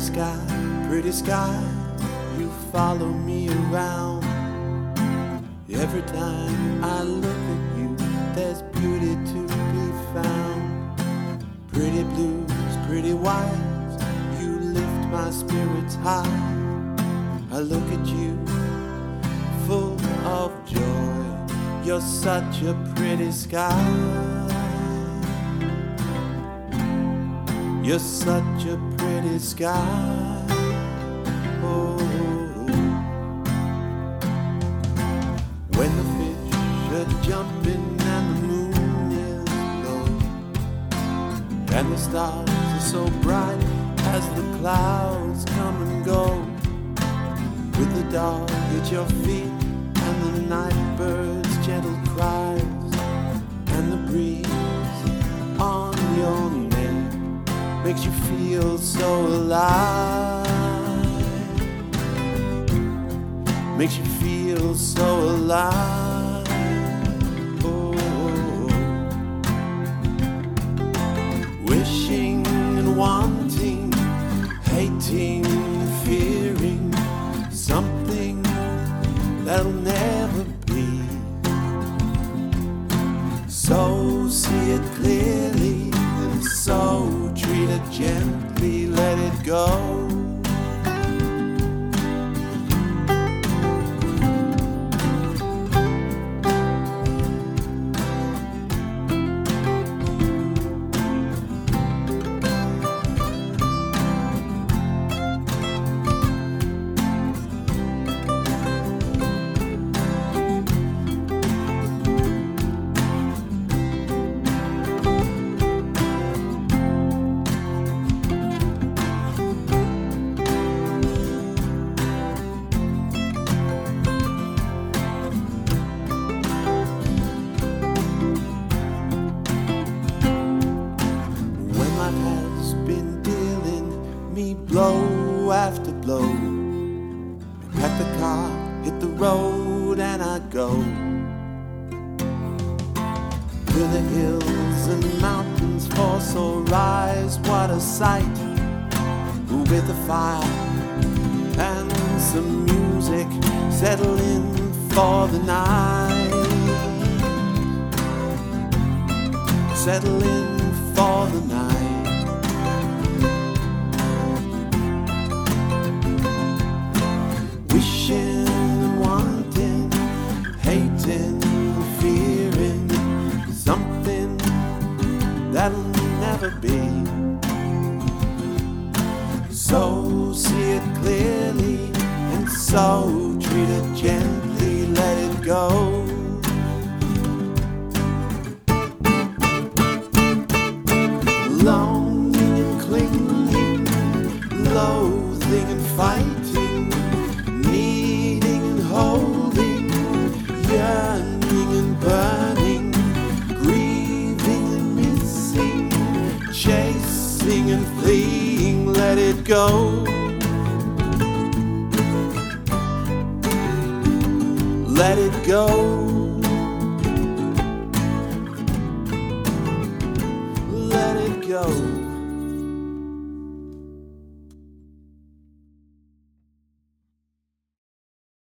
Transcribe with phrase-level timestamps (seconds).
[0.00, 1.62] sky, pretty sky,
[2.38, 4.24] you follow me around.
[5.70, 7.96] Every time I look at you,
[8.34, 9.40] there's beauty to
[9.72, 10.98] be found.
[11.72, 14.04] Pretty blues, pretty whites,
[14.40, 16.96] you lift my spirits high.
[17.50, 18.38] I look at you,
[19.66, 21.12] full of joy.
[21.84, 24.41] You're such a pretty sky.
[27.84, 30.46] You're such a pretty sky.
[31.64, 31.98] Oh.
[35.74, 36.54] When the fish
[36.94, 39.48] are jumping and the moon is
[39.84, 40.04] low,
[41.76, 43.60] and the stars are so bright
[44.14, 46.38] as the clouds come and go,
[47.80, 49.50] with the dog at your feet
[50.06, 51.31] and the night bird's
[57.92, 60.46] makes you feel so alive.
[63.76, 66.46] Makes you feel so alive.
[67.62, 67.92] Oh,
[71.66, 72.46] wishing
[72.78, 73.92] and wanting,
[74.62, 75.44] hating,
[76.02, 76.94] fearing
[77.50, 78.42] something
[79.44, 80.88] that'll never be.
[83.48, 85.21] So see it clearly,
[89.52, 90.01] go.
[136.02, 138.50] Blow, I pack the car,
[138.82, 140.70] hit the road, and I go.
[143.72, 148.36] Till the hills and mountains force or rise, what a sight!
[149.70, 150.44] With a fire
[151.58, 153.28] and some music,
[153.70, 154.42] settle in
[154.90, 156.32] for the night.
[159.74, 160.58] Settle in
[160.94, 161.41] for the
[176.60, 176.78] be.
[179.50, 181.90] So see it clearly
[182.34, 186.12] and so treat it gently, let it go.
[191.62, 193.84] longing and clinging,
[194.74, 196.31] loathing and fighting,
[206.72, 209.66] chasing and fleeing, let it go.
[215.00, 215.66] Let it go.
[220.94, 222.01] Let it go.